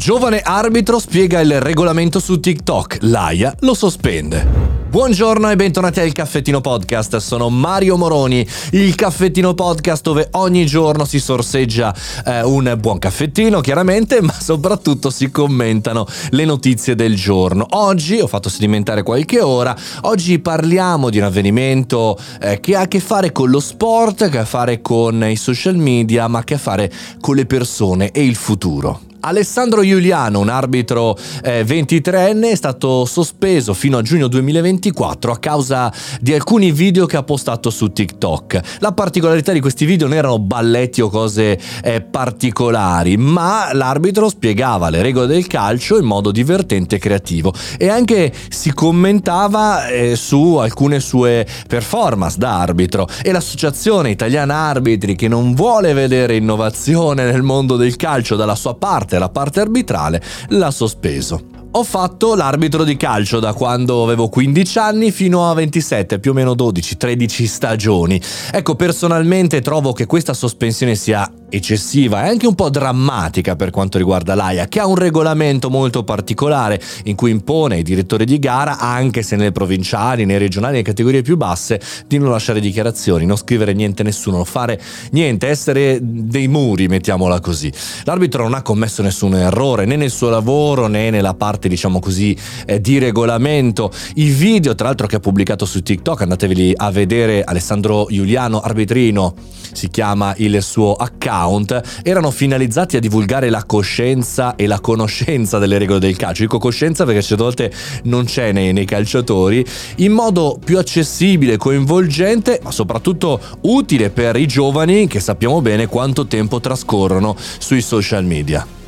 Giovane 0.00 0.40
arbitro 0.40 0.98
spiega 0.98 1.40
il 1.40 1.60
regolamento 1.60 2.20
su 2.20 2.40
TikTok, 2.40 3.00
l'AIA 3.02 3.54
lo 3.60 3.74
sospende. 3.74 4.46
Buongiorno 4.88 5.50
e 5.50 5.56
bentornati 5.56 6.00
al 6.00 6.12
Caffettino 6.12 6.62
Podcast, 6.62 7.18
sono 7.18 7.50
Mario 7.50 7.98
Moroni, 7.98 8.44
il 8.70 8.94
Caffettino 8.94 9.52
Podcast 9.52 10.02
dove 10.02 10.28
ogni 10.32 10.64
giorno 10.64 11.04
si 11.04 11.20
sorseggia 11.20 11.94
eh, 12.24 12.42
un 12.42 12.74
buon 12.80 12.98
caffettino 12.98 13.60
chiaramente, 13.60 14.22
ma 14.24 14.32
soprattutto 14.32 15.10
si 15.10 15.30
commentano 15.30 16.06
le 16.30 16.46
notizie 16.46 16.94
del 16.94 17.14
giorno. 17.14 17.66
Oggi 17.68 18.20
ho 18.20 18.26
fatto 18.26 18.48
sedimentare 18.48 19.02
qualche 19.02 19.42
ora, 19.42 19.76
oggi 20.04 20.38
parliamo 20.38 21.10
di 21.10 21.18
un 21.18 21.24
avvenimento 21.24 22.18
eh, 22.40 22.58
che 22.60 22.74
ha 22.74 22.80
a 22.80 22.88
che 22.88 23.00
fare 23.00 23.32
con 23.32 23.50
lo 23.50 23.60
sport, 23.60 24.30
che 24.30 24.38
ha 24.38 24.40
a 24.40 24.44
che 24.44 24.48
fare 24.48 24.80
con 24.80 25.22
i 25.28 25.36
social 25.36 25.76
media, 25.76 26.26
ma 26.26 26.42
che 26.42 26.54
ha 26.54 26.56
a 26.56 26.58
che 26.58 26.62
fare 26.62 26.92
con 27.20 27.36
le 27.36 27.44
persone 27.44 28.10
e 28.12 28.24
il 28.24 28.36
futuro. 28.36 29.08
Alessandro 29.20 29.82
Giuliano, 29.82 30.38
un 30.38 30.48
arbitro 30.48 31.16
eh, 31.42 31.62
23enne, 31.62 32.50
è 32.50 32.54
stato 32.54 33.04
sospeso 33.04 33.74
fino 33.74 33.98
a 33.98 34.02
giugno 34.02 34.28
2024 34.28 35.32
a 35.32 35.38
causa 35.38 35.92
di 36.20 36.32
alcuni 36.32 36.72
video 36.72 37.04
che 37.04 37.18
ha 37.18 37.22
postato 37.22 37.68
su 37.68 37.92
TikTok. 37.92 38.78
La 38.78 38.92
particolarità 38.92 39.52
di 39.52 39.60
questi 39.60 39.84
video 39.84 40.06
non 40.06 40.16
erano 40.16 40.38
balletti 40.38 41.02
o 41.02 41.10
cose 41.10 41.58
eh, 41.82 42.00
particolari, 42.00 43.18
ma 43.18 43.72
l'arbitro 43.74 44.28
spiegava 44.28 44.88
le 44.88 45.02
regole 45.02 45.26
del 45.26 45.46
calcio 45.46 45.98
in 45.98 46.06
modo 46.06 46.30
divertente 46.30 46.96
e 46.96 46.98
creativo 46.98 47.52
e 47.76 47.88
anche 47.88 48.32
si 48.48 48.72
commentava 48.72 49.88
eh, 49.88 50.16
su 50.16 50.56
alcune 50.56 50.98
sue 51.00 51.46
performance 51.68 52.38
da 52.38 52.58
arbitro 52.58 53.06
e 53.22 53.32
l'associazione 53.32 54.10
italiana 54.10 54.54
arbitri 54.54 55.14
che 55.14 55.28
non 55.28 55.54
vuole 55.54 55.92
vedere 55.92 56.36
innovazione 56.36 57.30
nel 57.30 57.42
mondo 57.42 57.76
del 57.76 57.96
calcio 57.96 58.36
dalla 58.36 58.54
sua 58.54 58.74
parte 58.74 59.09
parte, 59.10 59.18
la 59.18 59.28
parte 59.28 59.60
arbitrale, 59.60 60.22
l'ha 60.48 60.70
sospeso. 60.70 61.48
Ho 61.72 61.84
fatto 61.84 62.34
l'arbitro 62.34 62.82
di 62.82 62.96
calcio 62.96 63.38
da 63.38 63.52
quando 63.52 64.02
avevo 64.02 64.28
15 64.28 64.78
anni 64.78 65.12
fino 65.12 65.48
a 65.48 65.54
27, 65.54 66.18
più 66.18 66.32
o 66.32 66.34
meno 66.34 66.52
12-13 66.52 67.44
stagioni. 67.44 68.20
Ecco, 68.52 68.74
personalmente 68.74 69.60
trovo 69.60 69.92
che 69.92 70.06
questa 70.06 70.34
sospensione 70.34 70.96
sia 70.96 71.30
eccessiva 71.50 72.24
e 72.24 72.28
anche 72.28 72.46
un 72.46 72.54
po' 72.54 72.70
drammatica 72.70 73.56
per 73.56 73.70
quanto 73.70 73.98
riguarda 73.98 74.34
l'AIA, 74.34 74.66
che 74.66 74.80
ha 74.80 74.86
un 74.86 74.94
regolamento 74.94 75.68
molto 75.68 76.04
particolare 76.04 76.80
in 77.04 77.16
cui 77.16 77.30
impone 77.30 77.76
ai 77.76 77.82
direttori 77.82 78.24
di 78.24 78.38
gara, 78.38 78.78
anche 78.78 79.22
se 79.22 79.36
nelle 79.36 79.52
provinciali, 79.52 80.24
nei 80.24 80.38
regionali, 80.38 80.72
nelle 80.72 80.84
categorie 80.84 81.22
più 81.22 81.36
basse, 81.36 81.80
di 82.06 82.18
non 82.18 82.30
lasciare 82.30 82.60
dichiarazioni, 82.60 83.26
non 83.26 83.36
scrivere 83.36 83.72
niente 83.72 84.02
a 84.02 84.04
nessuno, 84.04 84.36
non 84.36 84.44
fare 84.44 84.80
niente, 85.12 85.48
essere 85.48 85.98
dei 86.00 86.48
muri, 86.48 86.88
mettiamola 86.88 87.40
così. 87.40 87.72
L'arbitro 88.04 88.44
non 88.44 88.54
ha 88.54 88.62
commesso 88.62 89.02
nessun 89.02 89.34
errore 89.34 89.84
né 89.84 89.96
nel 89.96 90.10
suo 90.10 90.28
lavoro 90.28 90.86
né 90.86 91.10
nella 91.10 91.34
parte, 91.34 91.68
diciamo 91.68 91.98
così, 91.98 92.36
eh, 92.66 92.80
di 92.80 92.98
regolamento. 92.98 93.92
I 94.14 94.28
video, 94.28 94.74
tra 94.74 94.86
l'altro, 94.86 95.06
che 95.06 95.16
ha 95.16 95.20
pubblicato 95.20 95.64
su 95.64 95.82
TikTok, 95.82 96.22
andateveli 96.22 96.72
a 96.76 96.90
vedere, 96.90 97.42
Alessandro 97.42 98.06
Giuliano 98.08 98.60
Arbitrino 98.60 99.34
si 99.72 99.88
chiama 99.88 100.34
il 100.38 100.62
suo 100.62 100.94
account 100.94 101.38
account 101.40 102.00
erano 102.02 102.30
finalizzati 102.30 102.96
a 102.96 103.00
divulgare 103.00 103.48
la 103.50 103.64
coscienza 103.64 104.56
e 104.56 104.66
la 104.66 104.80
conoscenza 104.80 105.58
delle 105.58 105.78
regole 105.78 105.98
del 105.98 106.16
calcio. 106.16 106.42
Dico 106.42 106.58
coscienza 106.58 107.04
perché 107.04 107.22
certe 107.22 107.42
volte 107.42 107.72
non 108.04 108.24
c'è 108.24 108.52
nei, 108.52 108.72
nei 108.72 108.84
calciatori, 108.84 109.64
in 109.96 110.12
modo 110.12 110.58
più 110.62 110.78
accessibile, 110.78 111.56
coinvolgente, 111.56 112.60
ma 112.62 112.70
soprattutto 112.70 113.40
utile 113.62 114.10
per 114.10 114.36
i 114.36 114.46
giovani 114.46 115.06
che 115.06 115.20
sappiamo 115.20 115.60
bene 115.60 115.86
quanto 115.86 116.26
tempo 116.26 116.60
trascorrono 116.60 117.36
sui 117.58 117.80
social 117.80 118.24
media. 118.24 118.79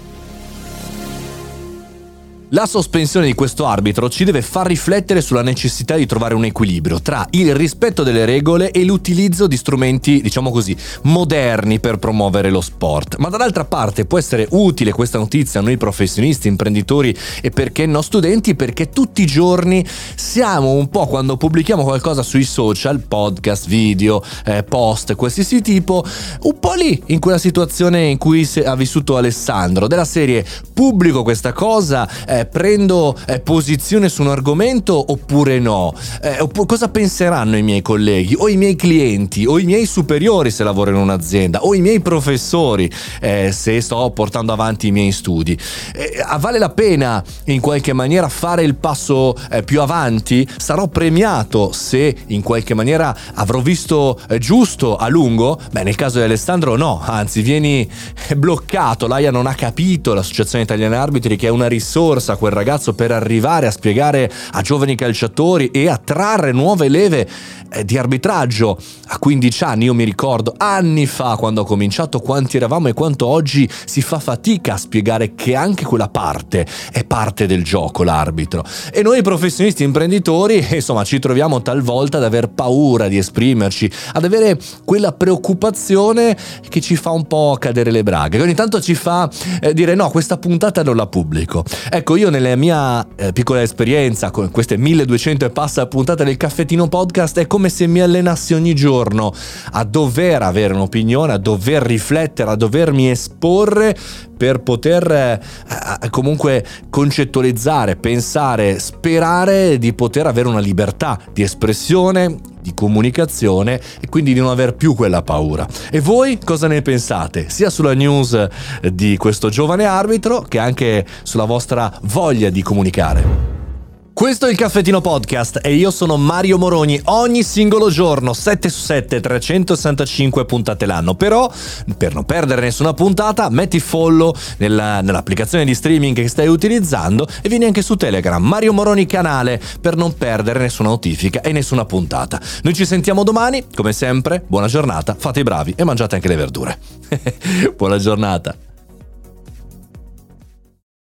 La 2.55 2.67
sospensione 2.67 3.25
di 3.25 3.33
questo 3.33 3.65
arbitro 3.65 4.11
ci 4.11 4.25
deve 4.25 4.43
far 4.43 4.67
riflettere 4.67 5.23
sulla 5.23 5.41
necessità 5.41 5.97
di 5.97 6.05
trovare 6.05 6.35
un 6.35 6.45
equilibrio 6.45 7.01
tra 7.01 7.27
il 7.31 7.55
rispetto 7.55 8.03
delle 8.03 8.27
regole 8.27 8.73
e 8.73 8.85
l'utilizzo 8.85 9.47
di 9.47 9.57
strumenti, 9.57 10.21
diciamo 10.21 10.51
così, 10.51 10.77
moderni 11.05 11.81
per 11.81 11.97
promuovere 11.97 12.51
lo 12.51 12.61
sport. 12.61 13.17
Ma 13.17 13.31
dall'altra 13.31 13.65
parte 13.65 14.05
può 14.05 14.19
essere 14.19 14.47
utile 14.51 14.93
questa 14.93 15.17
notizia 15.17 15.61
a 15.61 15.63
noi 15.63 15.79
professionisti, 15.79 16.47
imprenditori 16.47 17.17
e 17.41 17.49
perché 17.49 17.87
no 17.87 18.03
studenti, 18.03 18.55
perché 18.55 18.91
tutti 18.91 19.23
i 19.23 19.27
giorni 19.27 19.83
siamo 20.15 20.73
un 20.73 20.91
po' 20.91 21.07
quando 21.07 21.39
pubblichiamo 21.39 21.83
qualcosa 21.83 22.23
sui 22.23 22.45
social, 22.45 23.01
podcast, 23.01 23.67
video, 23.67 24.23
eh, 24.45 24.63
post, 24.63 25.15
qualsiasi 25.15 25.63
tipo, 25.63 26.05
un 26.43 26.59
po' 26.59 26.75
lì 26.75 27.03
in 27.07 27.19
quella 27.19 27.39
situazione 27.39 28.09
in 28.09 28.19
cui 28.19 28.47
ha 28.63 28.77
vissuto 28.77 29.17
Alessandro, 29.17 29.87
della 29.87 30.05
serie 30.05 30.45
pubblico 30.75 31.23
questa 31.23 31.55
cosa. 31.55 32.07
Eh, 32.27 32.41
prendo 32.47 33.17
eh, 33.27 33.41
posizione 33.41 34.09
su 34.09 34.23
un 34.23 34.29
argomento 34.29 35.13
oppure 35.13 35.59
no? 35.59 35.95
Eh, 36.23 36.41
opp- 36.41 36.67
cosa 36.67 36.89
penseranno 36.89 37.57
i 37.57 37.63
miei 37.63 37.83
colleghi 37.83 38.35
o 38.39 38.49
i 38.49 38.57
miei 38.57 38.77
clienti 38.77 39.47
o 39.47 39.59
i 39.59 39.65
miei 39.65 39.87
superiori 39.87 40.51
se 40.51 40.65
lavoro 40.65 40.91
in 40.91 40.97
un'azienda 40.97 41.65
o 41.65 41.75
i 41.75 41.81
miei 41.81 42.01
professori 42.01 42.91
eh, 43.21 43.51
se 43.53 43.81
sto 43.81 44.11
portando 44.11 44.53
avanti 44.53 44.89
i 44.89 44.93
miei 44.93 45.13
studi? 45.13 45.59
Eh, 45.95 46.25
vale 46.39 46.59
la 46.59 46.71
pena 46.71 47.23
in 47.45 47.61
qualche 47.61 47.93
maniera 47.93 48.29
fare 48.29 48.63
il 48.63 48.75
passo 48.75 49.35
eh, 49.51 49.63
più 49.63 49.81
avanti? 49.81 50.47
Sarò 50.57 50.89
premiato 50.89 51.73
se 51.73 52.15
in 52.27 52.43
qualche 52.43 52.75
maniera 52.75 53.17
avrò 53.35 53.61
visto 53.61 54.19
eh, 54.29 54.39
giusto 54.39 54.97
a 54.97 55.09
lungo? 55.09 55.59
Beh, 55.71 55.83
nel 55.83 55.95
caso 55.95 56.19
di 56.19 56.25
Alessandro 56.25 56.77
no, 56.77 57.01
anzi 57.05 57.43
vieni 57.43 57.89
bloccato, 58.37 59.07
l'AIA 59.07 59.31
non 59.31 59.47
ha 59.47 59.55
capito, 59.55 60.15
l'Associazione 60.15 60.65
Italiana 60.65 61.01
Arbitri 61.01 61.37
che 61.37 61.47
è 61.47 61.51
una 61.51 61.69
risorsa 61.69 62.32
a 62.33 62.37
quel 62.37 62.53
ragazzo 62.53 62.95
per 62.95 63.13
arrivare 63.13 63.67
a 63.67 63.71
spiegare 63.71 64.31
a 64.53 64.61
giovani 64.63 64.95
calciatori 64.95 65.71
e 65.71 65.89
a 65.89 65.97
trarre 65.97 66.53
nuove 66.53 66.89
leve 66.89 67.29
eh, 67.73 67.85
di 67.85 67.97
arbitraggio 67.97 68.79
a 69.09 69.19
15 69.19 69.65
anni. 69.65 69.85
Io 69.85 69.95
mi 69.95 70.05
ricordo 70.05 70.55
anni 70.57 71.07
fa 71.07 71.37
quando 71.37 71.63
ho 71.63 71.65
cominciato 71.65 72.21
quanti 72.21 72.57
eravamo 72.57 72.89
e 72.89 72.93
quanto 72.93 73.27
oggi 73.27 73.69
si 73.85 74.03
fa 74.03 74.19
fatica 74.19 74.75
a 74.75 74.77
spiegare 74.77 75.35
che 75.35 75.55
anche 75.55 75.85
quella 75.85 76.09
parte 76.09 76.67
è 76.91 77.05
parte 77.05 77.47
del 77.47 77.65
gioco, 77.65 78.03
l'arbitro. 78.03 78.65
E 78.93 79.03
noi 79.03 79.23
professionisti 79.23 79.83
imprenditori, 79.83 80.67
insomma, 80.73 81.05
ci 81.05 81.19
troviamo 81.19 81.63
talvolta 81.63 82.19
ad 82.19 82.25
aver 82.25 82.49
paura 82.49 83.09
di 83.09 83.19
esprimerci, 83.19 83.91
ad 84.13 84.25
avere 84.25 84.59
quella 84.85 85.13
preoccupazione 85.13 86.37
che 86.69 86.81
ci 86.81 86.97
fa 86.97 87.11
un 87.11 87.27
po' 87.27 87.57
cadere 87.59 87.91
le 87.91 88.03
braghe, 88.03 88.37
che 88.37 88.43
ogni 88.43 88.55
tanto 88.55 88.81
ci 88.81 88.95
fa 88.95 89.31
eh, 89.61 89.73
dire 89.73 89.95
no, 89.95 90.11
questa 90.11 90.37
puntata 90.37 90.83
non 90.83 90.97
la 90.97 91.07
pubblico. 91.07 91.65
Ecco, 91.91 92.12
io 92.17 92.23
io 92.23 92.31
nella 92.31 92.57
mia 92.57 93.07
eh, 93.17 93.33
piccola 93.33 93.63
esperienza 93.63 94.31
con 94.31 94.51
queste 94.51 94.77
1200 94.77 95.47
e 95.47 95.51
passa 95.51 95.87
puntate 95.87 96.25
del 96.25 96.37
caffettino 96.37 96.89
podcast 96.89 97.39
è 97.39 97.47
come 97.47 97.69
se 97.69 97.87
mi 97.87 98.01
allenassi 98.01 98.55
ogni 98.55 98.75
giorno 98.75 99.33
a 99.73 99.85
dover 99.85 100.43
avere 100.43 100.75
un'opinione, 100.75 101.33
a 101.33 101.39
dover 101.39 101.83
riflettere, 101.83 102.51
a 102.51 102.57
dovermi 102.57 103.11
esporre 103.11 103.97
per 104.37 104.63
poter 104.63 105.11
eh, 105.11 105.41
comunque 106.11 106.65
concettualizzare, 106.91 107.97
pensare, 107.97 108.79
sperare 108.79 109.79
di 109.79 109.93
poter 109.93 110.27
avere 110.27 110.49
una 110.49 110.61
libertà 110.61 111.19
di 111.33 111.43
espressione, 111.43 112.37
di 112.63 112.73
comunicazione 112.75 113.81
e 114.01 114.09
quindi 114.09 114.33
di 114.33 114.41
non 114.41 114.51
aver 114.51 114.75
più 114.75 114.95
quella 114.95 115.23
paura. 115.23 115.67
E 115.91 116.01
voi 116.01 116.39
cosa 116.43 116.69
ne 116.69 116.81
pensate? 116.81 117.49
Sia 117.51 117.69
sulla 117.69 117.95
news 117.95 118.49
di 118.91 119.17
questo 119.17 119.49
giovane 119.51 119.85
arbitro 119.85 120.43
che 120.43 120.59
anche 120.59 121.05
sulla 121.23 121.45
vostra 121.45 121.93
voglia 122.03 122.49
di 122.49 122.63
comunicare. 122.63 123.52
Questo 124.15 124.47
è 124.47 124.51
il 124.51 124.57
Caffettino 124.57 125.01
Podcast 125.01 125.61
e 125.63 125.75
io 125.75 125.91
sono 125.91 126.19
Mario 126.19 126.59
Moroni. 126.59 127.01
Ogni 127.05 127.43
singolo 127.43 127.89
giorno, 127.89 128.35
7 128.35 128.69
su 128.69 128.81
7, 128.83 129.21
365 129.21 130.45
puntate 130.45 130.85
l'anno. 130.85 131.15
Però, 131.15 131.51
per 131.97 132.13
non 132.13 132.25
perdere 132.25 132.61
nessuna 132.61 132.93
puntata, 132.93 133.49
metti 133.49 133.81
follow 133.81 134.35
nella, 134.59 135.01
nell'applicazione 135.01 135.65
di 135.65 135.75
streaming 135.75 136.15
che 136.15 136.29
stai 136.29 136.47
utilizzando 136.47 137.27
e 137.41 137.49
vieni 137.49 137.65
anche 137.65 137.81
su 137.81 137.97
Telegram, 137.97 138.41
Mario 138.41 138.75
Moroni 138.75 139.07
canale, 139.07 139.61
per 139.81 139.97
non 139.97 140.15
perdere 140.15 140.61
nessuna 140.61 140.91
notifica 140.91 141.41
e 141.41 141.51
nessuna 141.51 141.87
puntata. 141.87 142.39
Noi 142.63 142.75
ci 142.75 142.85
sentiamo 142.85 143.25
domani, 143.25 143.65
come 143.75 143.95
sempre, 143.95 144.45
buona 144.47 144.67
giornata, 144.67 145.17
fate 145.19 145.41
i 145.41 145.45
bravi 145.45 145.73
e 145.75 145.85
mangiate 145.85 146.17
anche 146.17 146.29
le 146.29 146.37
verdure. 146.37 146.79
buona 147.77 147.97
giornata. 147.97 148.55